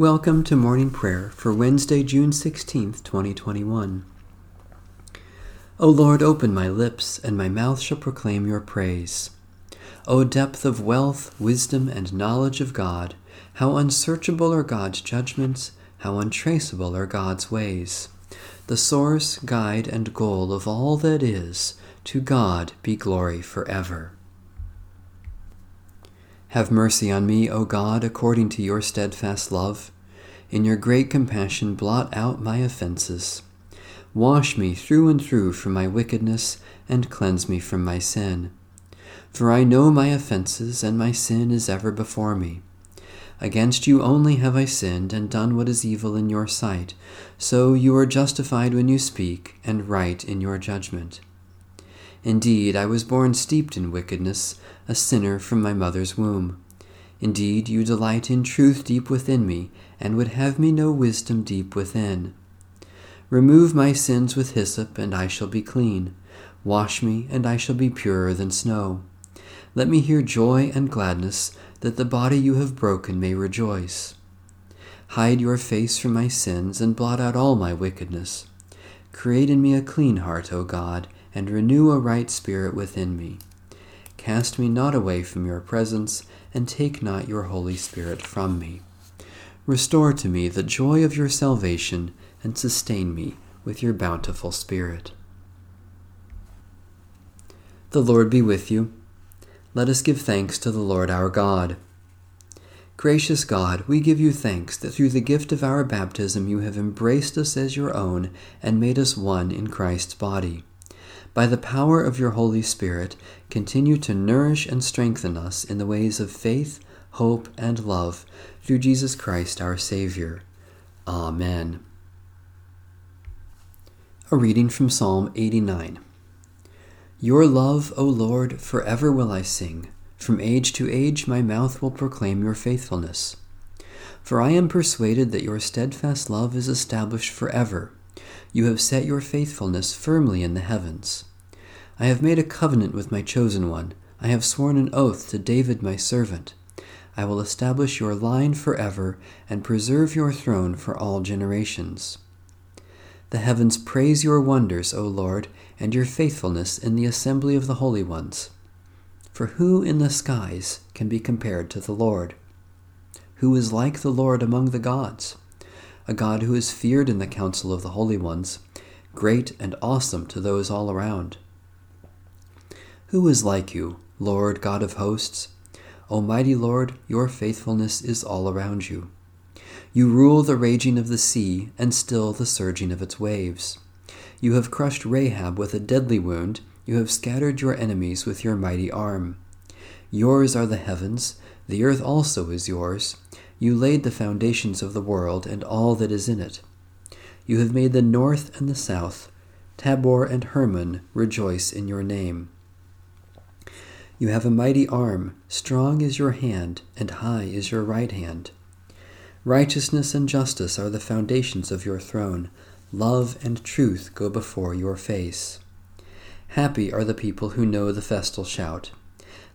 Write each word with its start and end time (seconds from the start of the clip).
Welcome 0.00 0.44
to 0.44 0.56
morning 0.56 0.88
prayer 0.88 1.28
for 1.34 1.52
Wednesday, 1.52 2.02
June 2.02 2.30
16th, 2.30 3.04
2021. 3.04 4.06
O 5.78 5.90
Lord, 5.90 6.22
open 6.22 6.54
my 6.54 6.70
lips, 6.70 7.18
and 7.18 7.36
my 7.36 7.50
mouth 7.50 7.80
shall 7.80 7.98
proclaim 7.98 8.46
your 8.46 8.60
praise. 8.60 9.28
O 10.08 10.24
depth 10.24 10.64
of 10.64 10.80
wealth, 10.80 11.38
wisdom, 11.38 11.90
and 11.90 12.14
knowledge 12.14 12.62
of 12.62 12.72
God, 12.72 13.14
how 13.52 13.76
unsearchable 13.76 14.54
are 14.54 14.62
God's 14.62 15.02
judgments, 15.02 15.72
how 15.98 16.18
untraceable 16.18 16.96
are 16.96 17.04
God's 17.04 17.50
ways. 17.50 18.08
The 18.68 18.78
source, 18.78 19.38
guide, 19.40 19.86
and 19.86 20.14
goal 20.14 20.54
of 20.54 20.66
all 20.66 20.96
that 20.96 21.22
is, 21.22 21.74
to 22.04 22.22
God 22.22 22.72
be 22.82 22.96
glory 22.96 23.42
forever. 23.42 24.12
Have 26.50 26.72
mercy 26.72 27.12
on 27.12 27.26
me, 27.26 27.48
O 27.48 27.64
God, 27.64 28.02
according 28.02 28.48
to 28.50 28.62
your 28.62 28.82
steadfast 28.82 29.52
love. 29.52 29.92
In 30.50 30.64
your 30.64 30.74
great 30.74 31.08
compassion, 31.08 31.76
blot 31.76 32.12
out 32.12 32.42
my 32.42 32.56
offenses. 32.56 33.42
Wash 34.14 34.58
me 34.58 34.74
through 34.74 35.10
and 35.10 35.24
through 35.24 35.52
from 35.52 35.74
my 35.74 35.86
wickedness, 35.86 36.58
and 36.88 37.08
cleanse 37.08 37.48
me 37.48 37.60
from 37.60 37.84
my 37.84 38.00
sin. 38.00 38.50
For 39.32 39.52
I 39.52 39.62
know 39.62 39.92
my 39.92 40.08
offenses, 40.08 40.82
and 40.82 40.98
my 40.98 41.12
sin 41.12 41.52
is 41.52 41.68
ever 41.68 41.92
before 41.92 42.34
me. 42.34 42.62
Against 43.40 43.86
you 43.86 44.02
only 44.02 44.36
have 44.36 44.56
I 44.56 44.64
sinned, 44.64 45.12
and 45.12 45.30
done 45.30 45.54
what 45.56 45.68
is 45.68 45.84
evil 45.84 46.16
in 46.16 46.28
your 46.28 46.48
sight. 46.48 46.94
So 47.38 47.74
you 47.74 47.94
are 47.94 48.06
justified 48.06 48.74
when 48.74 48.88
you 48.88 48.98
speak, 48.98 49.54
and 49.62 49.88
right 49.88 50.24
in 50.24 50.40
your 50.40 50.58
judgment. 50.58 51.20
Indeed, 52.22 52.76
I 52.76 52.86
was 52.86 53.04
born 53.04 53.34
steeped 53.34 53.76
in 53.76 53.90
wickedness, 53.90 54.60
a 54.86 54.94
sinner 54.94 55.38
from 55.38 55.62
my 55.62 55.72
mother's 55.72 56.18
womb. 56.18 56.62
Indeed, 57.20 57.68
you 57.68 57.84
delight 57.84 58.30
in 58.30 58.42
truth 58.42 58.84
deep 58.84 59.08
within 59.08 59.46
me, 59.46 59.70
and 59.98 60.16
would 60.16 60.28
have 60.28 60.58
me 60.58 60.72
know 60.72 60.92
wisdom 60.92 61.42
deep 61.42 61.74
within. 61.74 62.34
Remove 63.30 63.74
my 63.74 63.92
sins 63.92 64.36
with 64.36 64.52
hyssop, 64.52 64.98
and 64.98 65.14
I 65.14 65.28
shall 65.28 65.46
be 65.46 65.62
clean. 65.62 66.14
Wash 66.64 67.02
me, 67.02 67.26
and 67.30 67.46
I 67.46 67.56
shall 67.56 67.74
be 67.74 67.88
purer 67.88 68.34
than 68.34 68.50
snow. 68.50 69.02
Let 69.74 69.88
me 69.88 70.00
hear 70.00 70.20
joy 70.20 70.72
and 70.74 70.90
gladness, 70.90 71.52
that 71.80 71.96
the 71.96 72.04
body 72.04 72.38
you 72.38 72.56
have 72.56 72.76
broken 72.76 73.20
may 73.20 73.34
rejoice. 73.34 74.14
Hide 75.08 75.40
your 75.40 75.56
face 75.56 75.98
from 75.98 76.12
my 76.12 76.28
sins, 76.28 76.80
and 76.80 76.96
blot 76.96 77.20
out 77.20 77.36
all 77.36 77.56
my 77.56 77.72
wickedness. 77.72 78.46
Create 79.12 79.48
in 79.48 79.62
me 79.62 79.74
a 79.74 79.82
clean 79.82 80.18
heart, 80.18 80.52
O 80.52 80.64
God, 80.64 81.08
and 81.34 81.50
renew 81.50 81.90
a 81.90 81.98
right 81.98 82.30
spirit 82.30 82.74
within 82.74 83.16
me. 83.16 83.38
Cast 84.16 84.58
me 84.58 84.68
not 84.68 84.94
away 84.94 85.22
from 85.22 85.46
your 85.46 85.60
presence, 85.60 86.24
and 86.52 86.68
take 86.68 87.02
not 87.02 87.28
your 87.28 87.44
Holy 87.44 87.76
Spirit 87.76 88.20
from 88.20 88.58
me. 88.58 88.82
Restore 89.66 90.12
to 90.12 90.28
me 90.28 90.48
the 90.48 90.62
joy 90.62 91.04
of 91.04 91.16
your 91.16 91.28
salvation, 91.28 92.12
and 92.42 92.58
sustain 92.58 93.14
me 93.14 93.36
with 93.64 93.82
your 93.82 93.92
bountiful 93.92 94.52
Spirit. 94.52 95.12
The 97.90 98.02
Lord 98.02 98.28
be 98.30 98.42
with 98.42 98.70
you. 98.70 98.92
Let 99.72 99.88
us 99.88 100.02
give 100.02 100.20
thanks 100.20 100.58
to 100.58 100.70
the 100.70 100.80
Lord 100.80 101.10
our 101.10 101.28
God. 101.28 101.76
Gracious 102.96 103.44
God, 103.44 103.84
we 103.88 104.00
give 104.00 104.20
you 104.20 104.32
thanks 104.32 104.76
that 104.76 104.90
through 104.90 105.08
the 105.08 105.20
gift 105.22 105.52
of 105.52 105.64
our 105.64 105.84
baptism 105.84 106.46
you 106.46 106.58
have 106.58 106.76
embraced 106.76 107.38
us 107.38 107.56
as 107.56 107.76
your 107.76 107.96
own 107.96 108.30
and 108.62 108.78
made 108.78 108.98
us 108.98 109.16
one 109.16 109.50
in 109.50 109.68
Christ's 109.68 110.12
body 110.12 110.64
by 111.32 111.46
the 111.46 111.56
power 111.56 112.02
of 112.02 112.18
your 112.18 112.30
Holy 112.30 112.62
Spirit, 112.62 113.16
continue 113.50 113.96
to 113.98 114.14
nourish 114.14 114.66
and 114.66 114.82
strengthen 114.82 115.36
us 115.36 115.64
in 115.64 115.78
the 115.78 115.86
ways 115.86 116.18
of 116.18 116.30
faith, 116.30 116.80
hope, 117.12 117.48
and 117.56 117.84
love 117.84 118.26
through 118.62 118.78
Jesus 118.78 119.14
Christ 119.14 119.60
our 119.60 119.76
Savior. 119.76 120.42
Amen. 121.06 121.84
A 124.30 124.36
reading 124.36 124.68
from 124.68 124.90
Psalm 124.90 125.32
89. 125.34 125.98
Your 127.20 127.46
love, 127.46 127.92
O 127.96 128.04
Lord, 128.04 128.60
forever 128.60 129.12
will 129.12 129.30
I 129.30 129.42
sing. 129.42 129.88
From 130.16 130.40
age 130.40 130.72
to 130.74 130.90
age 130.90 131.26
my 131.26 131.42
mouth 131.42 131.80
will 131.80 131.90
proclaim 131.90 132.42
your 132.42 132.54
faithfulness. 132.54 133.36
For 134.22 134.40
I 134.40 134.50
am 134.50 134.68
persuaded 134.68 135.32
that 135.32 135.42
your 135.42 135.60
steadfast 135.60 136.28
love 136.28 136.54
is 136.54 136.68
established 136.68 137.30
forever 137.30 137.92
you 138.52 138.66
have 138.66 138.80
set 138.80 139.04
your 139.04 139.20
faithfulness 139.20 139.94
firmly 139.94 140.42
in 140.42 140.54
the 140.54 140.60
heavens. 140.60 141.24
I 141.98 142.06
have 142.06 142.22
made 142.22 142.38
a 142.38 142.44
covenant 142.44 142.94
with 142.94 143.12
my 143.12 143.22
chosen 143.22 143.68
one. 143.68 143.94
I 144.20 144.28
have 144.28 144.44
sworn 144.44 144.76
an 144.76 144.90
oath 144.92 145.28
to 145.30 145.38
David 145.38 145.82
my 145.82 145.96
servant. 145.96 146.54
I 147.16 147.24
will 147.24 147.40
establish 147.40 148.00
your 148.00 148.14
line 148.14 148.54
forever 148.54 149.18
and 149.48 149.64
preserve 149.64 150.16
your 150.16 150.32
throne 150.32 150.74
for 150.74 150.96
all 150.96 151.20
generations. 151.20 152.18
The 153.30 153.38
heavens 153.38 153.78
praise 153.78 154.24
your 154.24 154.40
wonders, 154.40 154.92
O 154.92 155.02
Lord, 155.02 155.48
and 155.78 155.94
your 155.94 156.04
faithfulness 156.04 156.78
in 156.78 156.96
the 156.96 157.04
assembly 157.04 157.54
of 157.56 157.66
the 157.66 157.74
holy 157.74 158.02
ones. 158.02 158.50
For 159.32 159.46
who 159.46 159.82
in 159.82 159.98
the 159.98 160.10
skies 160.10 160.80
can 160.94 161.08
be 161.08 161.20
compared 161.20 161.70
to 161.70 161.80
the 161.80 161.92
Lord? 161.92 162.34
Who 163.36 163.54
is 163.54 163.72
like 163.72 164.00
the 164.00 164.10
Lord 164.10 164.42
among 164.42 164.66
the 164.66 164.78
gods? 164.78 165.36
A 166.10 166.12
God 166.12 166.42
who 166.42 166.56
is 166.56 166.72
feared 166.72 167.08
in 167.08 167.20
the 167.20 167.26
council 167.26 167.72
of 167.72 167.82
the 167.82 167.90
holy 167.90 168.16
ones, 168.16 168.58
great 169.14 169.52
and 169.60 169.76
awesome 169.80 170.26
to 170.26 170.40
those 170.40 170.68
all 170.68 170.90
around. 170.90 171.36
Who 173.06 173.28
is 173.28 173.44
like 173.44 173.76
you, 173.76 174.00
Lord 174.18 174.60
God 174.60 174.82
of 174.82 174.94
hosts? 174.94 175.50
Almighty 176.10 176.56
Lord, 176.56 176.94
your 177.06 177.28
faithfulness 177.28 178.02
is 178.02 178.24
all 178.24 178.48
around 178.48 178.90
you. 178.90 179.08
You 179.92 180.08
rule 180.08 180.42
the 180.42 180.56
raging 180.56 180.98
of 180.98 181.06
the 181.06 181.16
sea 181.16 181.68
and 181.78 181.94
still 181.94 182.32
the 182.32 182.44
surging 182.44 182.90
of 182.90 183.00
its 183.00 183.20
waves. 183.20 183.78
You 184.40 184.54
have 184.54 184.72
crushed 184.72 185.04
Rahab 185.04 185.60
with 185.60 185.74
a 185.74 185.80
deadly 185.80 186.18
wound. 186.18 186.60
You 186.86 186.96
have 186.96 187.12
scattered 187.12 187.60
your 187.60 187.76
enemies 187.76 188.26
with 188.26 188.42
your 188.42 188.56
mighty 188.56 188.90
arm. 188.90 189.36
Yours 190.10 190.56
are 190.56 190.66
the 190.66 190.76
heavens, 190.76 191.36
the 191.68 191.84
earth 191.84 192.02
also 192.02 192.50
is 192.50 192.66
yours. 192.66 193.16
You 193.60 193.76
laid 193.76 194.04
the 194.04 194.10
foundations 194.10 194.82
of 194.82 194.94
the 194.94 195.02
world 195.02 195.46
and 195.46 195.62
all 195.62 195.94
that 195.96 196.10
is 196.10 196.30
in 196.30 196.40
it. 196.40 196.62
You 197.46 197.58
have 197.60 197.74
made 197.74 197.92
the 197.92 198.00
north 198.00 198.58
and 198.58 198.68
the 198.68 198.74
south. 198.74 199.30
Tabor 199.76 200.24
and 200.24 200.44
Hermon 200.44 201.02
rejoice 201.12 201.70
in 201.70 201.86
your 201.86 202.02
name. 202.02 202.48
You 204.18 204.28
have 204.28 204.46
a 204.46 204.50
mighty 204.50 204.88
arm, 204.88 205.36
strong 205.46 206.00
is 206.00 206.18
your 206.18 206.32
hand, 206.32 206.80
and 206.96 207.10
high 207.10 207.44
is 207.44 207.70
your 207.70 207.84
right 207.84 208.10
hand. 208.10 208.50
Righteousness 209.44 210.14
and 210.14 210.28
justice 210.28 210.78
are 210.78 210.90
the 210.90 210.98
foundations 210.98 211.70
of 211.70 211.84
your 211.84 212.00
throne. 212.00 212.50
Love 212.92 213.38
and 213.44 213.62
truth 213.62 214.10
go 214.14 214.30
before 214.30 214.74
your 214.74 214.96
face. 214.96 215.60
Happy 216.48 216.90
are 216.92 217.04
the 217.04 217.14
people 217.14 217.50
who 217.50 217.66
know 217.66 217.92
the 217.92 218.02
festal 218.02 218.44
shout. 218.44 218.90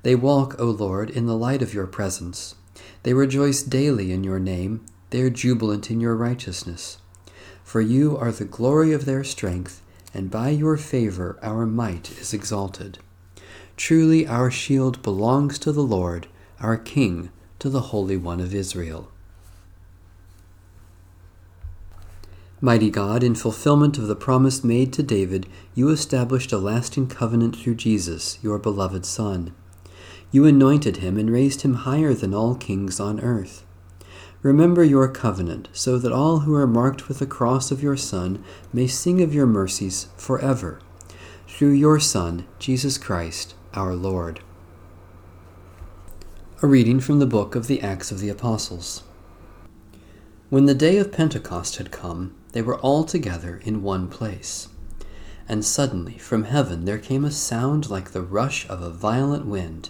They 0.03 0.16
walk, 0.16 0.59
O 0.59 0.66
Lord, 0.66 1.09
in 1.09 1.25
the 1.25 1.37
light 1.37 1.63
of 1.63 1.73
your 1.73 1.87
presence. 1.87 2.53
They 3.03 3.13
rejoice 3.13 3.63
daily 3.63 4.12
in 4.12 4.24
your 4.24 4.40
name, 4.40 4.86
they 5.09 5.22
are 5.22 5.30
jubilant 5.30 5.90
in 5.91 6.00
your 6.00 6.16
righteousness. 6.16 6.97
For 7.63 7.81
you 7.81 8.18
are 8.18 8.31
the 8.31 8.46
glory 8.46 8.91
of 8.91 9.06
their 9.06 9.24
strength, 9.24 9.81
and 10.13 10.31
by 10.31 10.50
your 10.50 10.78
favor 10.78 11.38
our 11.41 11.66
might 11.66 12.12
is 12.19 12.34
exalted. 12.34 13.00
Truly 13.78 14.25
our 14.25 14.50
shield 14.50 15.02
belongs 15.03 15.59
to 15.59 15.72
the 15.72 15.84
Lord, 15.84 16.28
our 16.59 16.78
King, 16.78 17.30
to 17.59 17.69
the 17.69 17.81
Holy 17.81 18.18
One 18.18 18.40
of 18.40 18.53
Israel. 18.53 19.12
Mighty 22.62 22.90
God, 22.90 23.22
in 23.22 23.35
fulfillment 23.35 23.97
of 23.97 24.08
the 24.08 24.16
promise 24.16 24.64
made 24.64 24.94
to 24.94 25.03
David, 25.03 25.46
you 25.75 25.90
established 25.90 26.52
a 26.53 26.58
lasting 26.58 27.08
covenant 27.08 27.58
through 27.58 27.76
Jesus, 27.76 28.40
your 28.41 28.58
beloved 28.58 29.05
Son. 29.05 29.53
You 30.31 30.45
anointed 30.45 30.97
him 30.97 31.17
and 31.17 31.29
raised 31.29 31.61
him 31.61 31.73
higher 31.75 32.13
than 32.13 32.33
all 32.33 32.55
kings 32.55 32.99
on 32.99 33.19
earth. 33.22 33.63
Remember 34.41 34.83
your 34.83 35.07
covenant, 35.07 35.69
so 35.73 35.97
that 35.97 36.11
all 36.11 36.39
who 36.39 36.53
are 36.53 36.67
marked 36.67 37.07
with 37.07 37.19
the 37.19 37.25
cross 37.25 37.72
of 37.72 37.81
your 37.81 37.97
Son 37.97 38.43
may 38.72 38.85
sing 38.85 39.22
of 39.22 39.33
your 39.33 39.47
mercies 39.47 40.07
forever. 40.17 40.79
Through 41.47 41.72
your 41.72 41.99
Son, 41.99 42.45
Jesus 42.59 42.97
Christ, 42.97 43.55
our 43.73 43.95
Lord. 43.95 44.41
A 46.61 46.67
reading 46.67 46.99
from 46.99 47.19
the 47.19 47.25
book 47.25 47.55
of 47.55 47.67
the 47.67 47.81
Acts 47.81 48.11
of 48.11 48.19
the 48.19 48.29
Apostles. 48.29 49.03
When 50.49 50.66
the 50.66 50.75
day 50.75 50.97
of 50.97 51.11
Pentecost 51.11 51.77
had 51.77 51.91
come, 51.91 52.35
they 52.51 52.61
were 52.61 52.77
all 52.79 53.03
together 53.03 53.61
in 53.63 53.83
one 53.83 54.07
place. 54.07 54.67
And 55.49 55.66
suddenly 55.66 56.17
from 56.17 56.43
heaven 56.43 56.85
there 56.85 56.97
came 56.97 57.25
a 57.25 57.31
sound 57.31 57.89
like 57.89 58.11
the 58.11 58.22
rush 58.22 58.67
of 58.69 58.81
a 58.81 58.89
violent 58.89 59.45
wind 59.45 59.89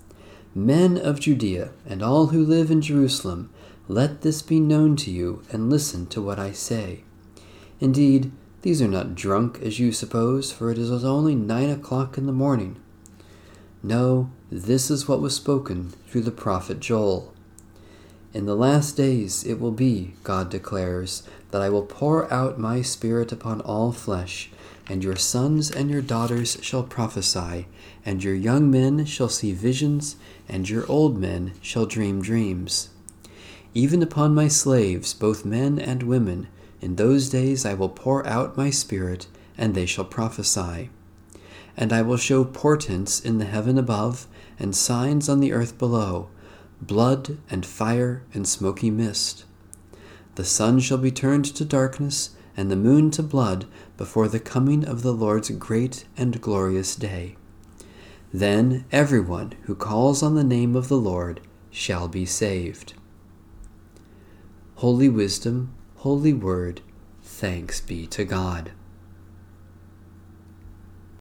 Men 0.53 0.97
of 0.97 1.19
Judea, 1.19 1.71
and 1.87 2.03
all 2.03 2.27
who 2.27 2.43
live 2.43 2.69
in 2.69 2.81
Jerusalem, 2.81 3.49
let 3.87 4.21
this 4.21 4.41
be 4.41 4.59
known 4.59 4.95
to 4.97 5.11
you, 5.11 5.43
and 5.51 5.69
listen 5.69 6.05
to 6.07 6.21
what 6.21 6.39
I 6.39 6.51
say. 6.51 7.03
Indeed, 7.79 8.31
these 8.61 8.81
are 8.81 8.87
not 8.87 9.15
drunk 9.15 9.59
as 9.61 9.79
you 9.79 9.91
suppose, 9.91 10.51
for 10.51 10.69
it 10.69 10.77
is 10.77 10.91
only 11.03 11.35
nine 11.35 11.69
o'clock 11.69 12.17
in 12.17 12.25
the 12.25 12.31
morning. 12.31 12.75
No, 13.81 14.29
this 14.51 14.91
is 14.91 15.07
what 15.07 15.21
was 15.21 15.35
spoken 15.35 15.93
through 16.07 16.21
the 16.21 16.31
prophet 16.31 16.79
Joel. 16.79 17.33
In 18.33 18.45
the 18.45 18.55
last 18.55 18.95
days 18.95 19.43
it 19.43 19.59
will 19.59 19.71
be, 19.71 20.13
God 20.23 20.49
declares, 20.49 21.23
that 21.51 21.61
I 21.61 21.69
will 21.69 21.85
pour 21.85 22.31
out 22.31 22.59
my 22.59 22.81
Spirit 22.81 23.31
upon 23.31 23.61
all 23.61 23.91
flesh 23.91 24.51
and 24.87 25.03
your 25.03 25.15
sons 25.15 25.71
and 25.71 25.89
your 25.89 26.01
daughters 26.01 26.57
shall 26.61 26.83
prophesy, 26.83 27.67
and 28.05 28.23
your 28.23 28.35
young 28.35 28.69
men 28.69 29.05
shall 29.05 29.29
see 29.29 29.53
visions, 29.53 30.15
and 30.47 30.69
your 30.69 30.85
old 30.87 31.17
men 31.17 31.53
shall 31.61 31.85
dream 31.85 32.21
dreams. 32.21 32.89
Even 33.73 34.03
upon 34.03 34.35
my 34.35 34.47
slaves, 34.47 35.13
both 35.13 35.45
men 35.45 35.79
and 35.79 36.03
women, 36.03 36.47
in 36.81 36.95
those 36.95 37.29
days 37.29 37.65
I 37.65 37.73
will 37.73 37.89
pour 37.89 38.25
out 38.27 38.57
my 38.57 38.69
Spirit, 38.69 39.27
and 39.57 39.75
they 39.75 39.85
shall 39.85 40.05
prophesy. 40.05 40.89
And 41.77 41.93
I 41.93 42.01
will 42.01 42.17
show 42.17 42.43
portents 42.43 43.19
in 43.19 43.37
the 43.37 43.45
heaven 43.45 43.77
above, 43.77 44.27
and 44.59 44.75
signs 44.75 45.29
on 45.29 45.39
the 45.39 45.53
earth 45.53 45.77
below 45.77 46.29
blood, 46.81 47.37
and 47.49 47.65
fire, 47.65 48.23
and 48.33 48.47
smoky 48.47 48.89
mist. 48.89 49.45
The 50.35 50.43
sun 50.43 50.79
shall 50.79 50.97
be 50.97 51.11
turned 51.11 51.45
to 51.45 51.63
darkness, 51.63 52.31
and 52.55 52.69
the 52.69 52.75
moon 52.75 53.11
to 53.11 53.23
blood 53.23 53.65
before 53.97 54.27
the 54.27 54.39
coming 54.39 54.85
of 54.85 55.01
the 55.01 55.13
Lord's 55.13 55.49
great 55.51 56.05
and 56.17 56.41
glorious 56.41 56.95
day. 56.95 57.35
Then 58.33 58.85
everyone 58.91 59.53
who 59.63 59.75
calls 59.75 60.23
on 60.23 60.35
the 60.35 60.43
name 60.43 60.75
of 60.75 60.87
the 60.87 60.97
Lord 60.97 61.41
shall 61.69 62.07
be 62.07 62.25
saved. 62.25 62.93
Holy 64.75 65.09
Wisdom, 65.09 65.73
Holy 65.97 66.33
Word, 66.33 66.81
thanks 67.21 67.81
be 67.81 68.07
to 68.07 68.25
God. 68.25 68.71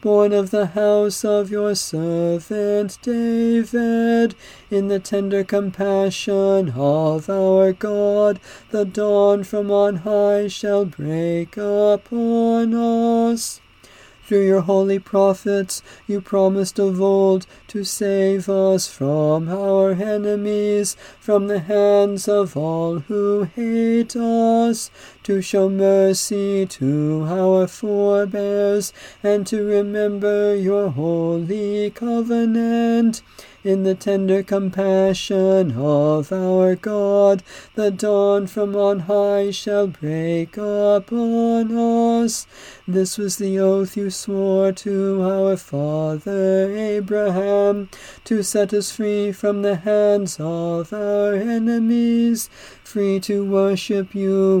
born 0.00 0.32
of 0.32 0.50
the 0.50 0.66
house 0.66 1.24
of 1.24 1.50
your 1.50 1.74
servant 1.74 2.98
David, 3.02 4.34
in 4.70 4.88
the 4.88 5.00
tender 5.00 5.42
compassion 5.42 6.70
of 6.76 7.30
our 7.30 7.72
God, 7.72 8.38
the 8.70 8.84
dawn 8.84 9.44
from 9.44 9.70
on 9.70 9.96
high 9.96 10.48
shall 10.48 10.84
break 10.84 11.56
upon 11.56 12.74
us. 12.74 13.60
Through 14.26 14.44
your 14.44 14.62
holy 14.62 14.98
prophets, 14.98 15.84
you 16.08 16.20
promised 16.20 16.80
of 16.80 17.00
old 17.00 17.46
to 17.68 17.84
save 17.84 18.48
us 18.48 18.88
from 18.88 19.48
our 19.48 19.92
enemies, 19.92 20.96
from 21.20 21.46
the 21.46 21.60
hands 21.60 22.26
of 22.26 22.56
all 22.56 22.98
who 22.98 23.44
hate 23.44 24.16
us, 24.16 24.90
to 25.26 25.42
show 25.42 25.68
mercy 25.68 26.64
to 26.64 27.26
our 27.28 27.66
forebears, 27.66 28.92
and 29.24 29.44
to 29.44 29.66
remember 29.66 30.54
your 30.54 30.88
holy 30.90 31.90
covenant 31.90 33.22
in 33.66 33.82
the 33.82 33.96
tender 33.96 34.44
compassion 34.44 35.72
of 35.76 36.30
our 36.30 36.76
God, 36.76 37.42
the 37.74 37.90
dawn 37.90 38.46
from 38.46 38.76
on 38.76 39.00
high 39.00 39.50
shall 39.50 39.88
break 39.88 40.56
upon 40.56 41.76
us. 41.76 42.46
This 42.86 43.18
was 43.18 43.38
the 43.38 43.58
oath 43.58 43.96
you 43.96 44.10
swore 44.10 44.70
to 44.70 45.20
our 45.22 45.56
father 45.56 46.70
Abraham, 46.76 47.88
to 48.22 48.44
set 48.44 48.72
us 48.72 48.92
free 48.92 49.32
from 49.32 49.62
the 49.62 49.74
hands 49.74 50.36
of 50.38 50.92
our 50.92 51.34
enemies, 51.34 52.48
free 52.84 53.18
to 53.18 53.44
worship 53.44 54.14
you 54.14 54.60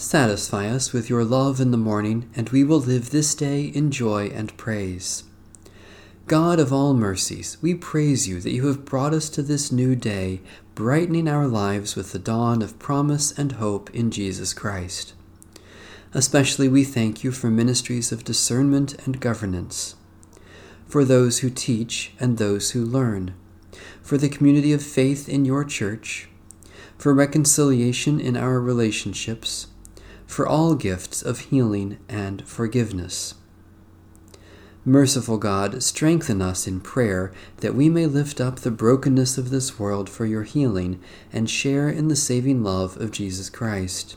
Satisfy 0.00 0.68
us 0.68 0.92
with 0.92 1.10
your 1.10 1.24
love 1.24 1.60
in 1.60 1.72
the 1.72 1.76
morning, 1.76 2.30
and 2.36 2.48
we 2.50 2.62
will 2.62 2.78
live 2.78 3.10
this 3.10 3.34
day 3.34 3.64
in 3.64 3.90
joy 3.90 4.28
and 4.28 4.56
praise. 4.56 5.24
God 6.28 6.60
of 6.60 6.72
all 6.72 6.94
mercies, 6.94 7.58
we 7.60 7.74
praise 7.74 8.28
you 8.28 8.40
that 8.42 8.52
you 8.52 8.68
have 8.68 8.84
brought 8.84 9.12
us 9.12 9.28
to 9.30 9.42
this 9.42 9.72
new 9.72 9.96
day, 9.96 10.40
brightening 10.76 11.26
our 11.26 11.48
lives 11.48 11.96
with 11.96 12.12
the 12.12 12.20
dawn 12.20 12.62
of 12.62 12.78
promise 12.78 13.36
and 13.36 13.52
hope 13.52 13.92
in 13.92 14.12
Jesus 14.12 14.54
Christ. 14.54 15.14
Especially 16.14 16.68
we 16.68 16.84
thank 16.84 17.24
you 17.24 17.32
for 17.32 17.50
ministries 17.50 18.12
of 18.12 18.22
discernment 18.22 19.04
and 19.04 19.18
governance, 19.18 19.96
for 20.86 21.04
those 21.04 21.40
who 21.40 21.50
teach 21.50 22.12
and 22.20 22.38
those 22.38 22.70
who 22.70 22.84
learn, 22.84 23.34
for 24.00 24.16
the 24.16 24.28
community 24.28 24.72
of 24.72 24.80
faith 24.80 25.28
in 25.28 25.44
your 25.44 25.64
church, 25.64 26.28
for 26.96 27.12
reconciliation 27.12 28.20
in 28.20 28.36
our 28.36 28.60
relationships, 28.60 29.66
for 30.28 30.46
all 30.46 30.74
gifts 30.74 31.22
of 31.22 31.40
healing 31.40 31.98
and 32.08 32.46
forgiveness. 32.46 33.34
Merciful 34.84 35.38
God, 35.38 35.82
strengthen 35.82 36.40
us 36.40 36.66
in 36.66 36.80
prayer 36.80 37.32
that 37.56 37.74
we 37.74 37.88
may 37.88 38.06
lift 38.06 38.40
up 38.40 38.60
the 38.60 38.70
brokenness 38.70 39.38
of 39.38 39.50
this 39.50 39.78
world 39.78 40.08
for 40.08 40.26
your 40.26 40.44
healing 40.44 41.00
and 41.32 41.50
share 41.50 41.88
in 41.88 42.08
the 42.08 42.14
saving 42.14 42.62
love 42.62 42.96
of 42.98 43.10
Jesus 43.10 43.50
Christ. 43.50 44.16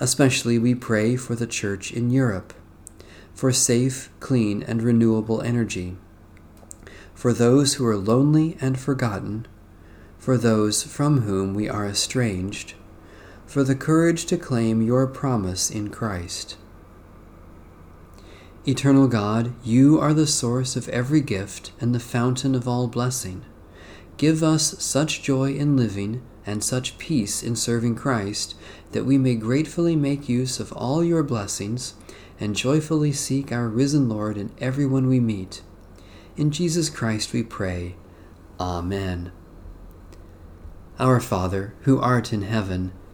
Especially 0.00 0.58
we 0.58 0.74
pray 0.74 1.16
for 1.16 1.34
the 1.34 1.46
Church 1.46 1.92
in 1.92 2.10
Europe, 2.10 2.54
for 3.34 3.52
safe, 3.52 4.10
clean, 4.20 4.62
and 4.62 4.82
renewable 4.82 5.42
energy, 5.42 5.96
for 7.14 7.32
those 7.32 7.74
who 7.74 7.86
are 7.86 7.96
lonely 7.96 8.56
and 8.60 8.80
forgotten, 8.80 9.46
for 10.18 10.38
those 10.38 10.82
from 10.82 11.20
whom 11.20 11.54
we 11.54 11.68
are 11.68 11.86
estranged, 11.86 12.74
for 13.54 13.62
the 13.62 13.76
courage 13.76 14.26
to 14.26 14.36
claim 14.36 14.82
your 14.82 15.06
promise 15.06 15.70
in 15.70 15.88
Christ. 15.88 16.56
Eternal 18.66 19.06
God, 19.06 19.54
you 19.62 20.00
are 20.00 20.12
the 20.12 20.26
source 20.26 20.74
of 20.74 20.88
every 20.88 21.20
gift 21.20 21.70
and 21.80 21.94
the 21.94 22.00
fountain 22.00 22.56
of 22.56 22.66
all 22.66 22.88
blessing. 22.88 23.44
Give 24.16 24.42
us 24.42 24.82
such 24.82 25.22
joy 25.22 25.52
in 25.52 25.76
living 25.76 26.20
and 26.44 26.64
such 26.64 26.98
peace 26.98 27.44
in 27.44 27.54
serving 27.54 27.94
Christ 27.94 28.56
that 28.90 29.04
we 29.04 29.18
may 29.18 29.36
gratefully 29.36 29.94
make 29.94 30.28
use 30.28 30.58
of 30.58 30.72
all 30.72 31.04
your 31.04 31.22
blessings 31.22 31.94
and 32.40 32.56
joyfully 32.56 33.12
seek 33.12 33.52
our 33.52 33.68
risen 33.68 34.08
Lord 34.08 34.36
in 34.36 34.50
everyone 34.58 35.06
we 35.06 35.20
meet. 35.20 35.62
In 36.36 36.50
Jesus 36.50 36.90
Christ 36.90 37.32
we 37.32 37.44
pray. 37.44 37.94
Amen. 38.58 39.30
Our 40.98 41.20
Father, 41.20 41.74
who 41.82 42.00
art 42.00 42.32
in 42.32 42.42
heaven, 42.42 42.90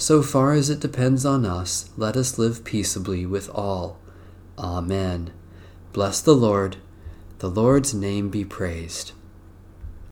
So 0.00 0.22
far 0.22 0.52
as 0.52 0.70
it 0.70 0.78
depends 0.78 1.26
on 1.26 1.44
us, 1.44 1.90
let 1.96 2.16
us 2.16 2.38
live 2.38 2.62
peaceably 2.62 3.26
with 3.26 3.50
all. 3.50 3.98
Amen. 4.56 5.32
Bless 5.92 6.20
the 6.20 6.36
Lord. 6.36 6.76
The 7.40 7.50
Lord's 7.50 7.92
name 7.92 8.30
be 8.30 8.44
praised. 8.44 9.10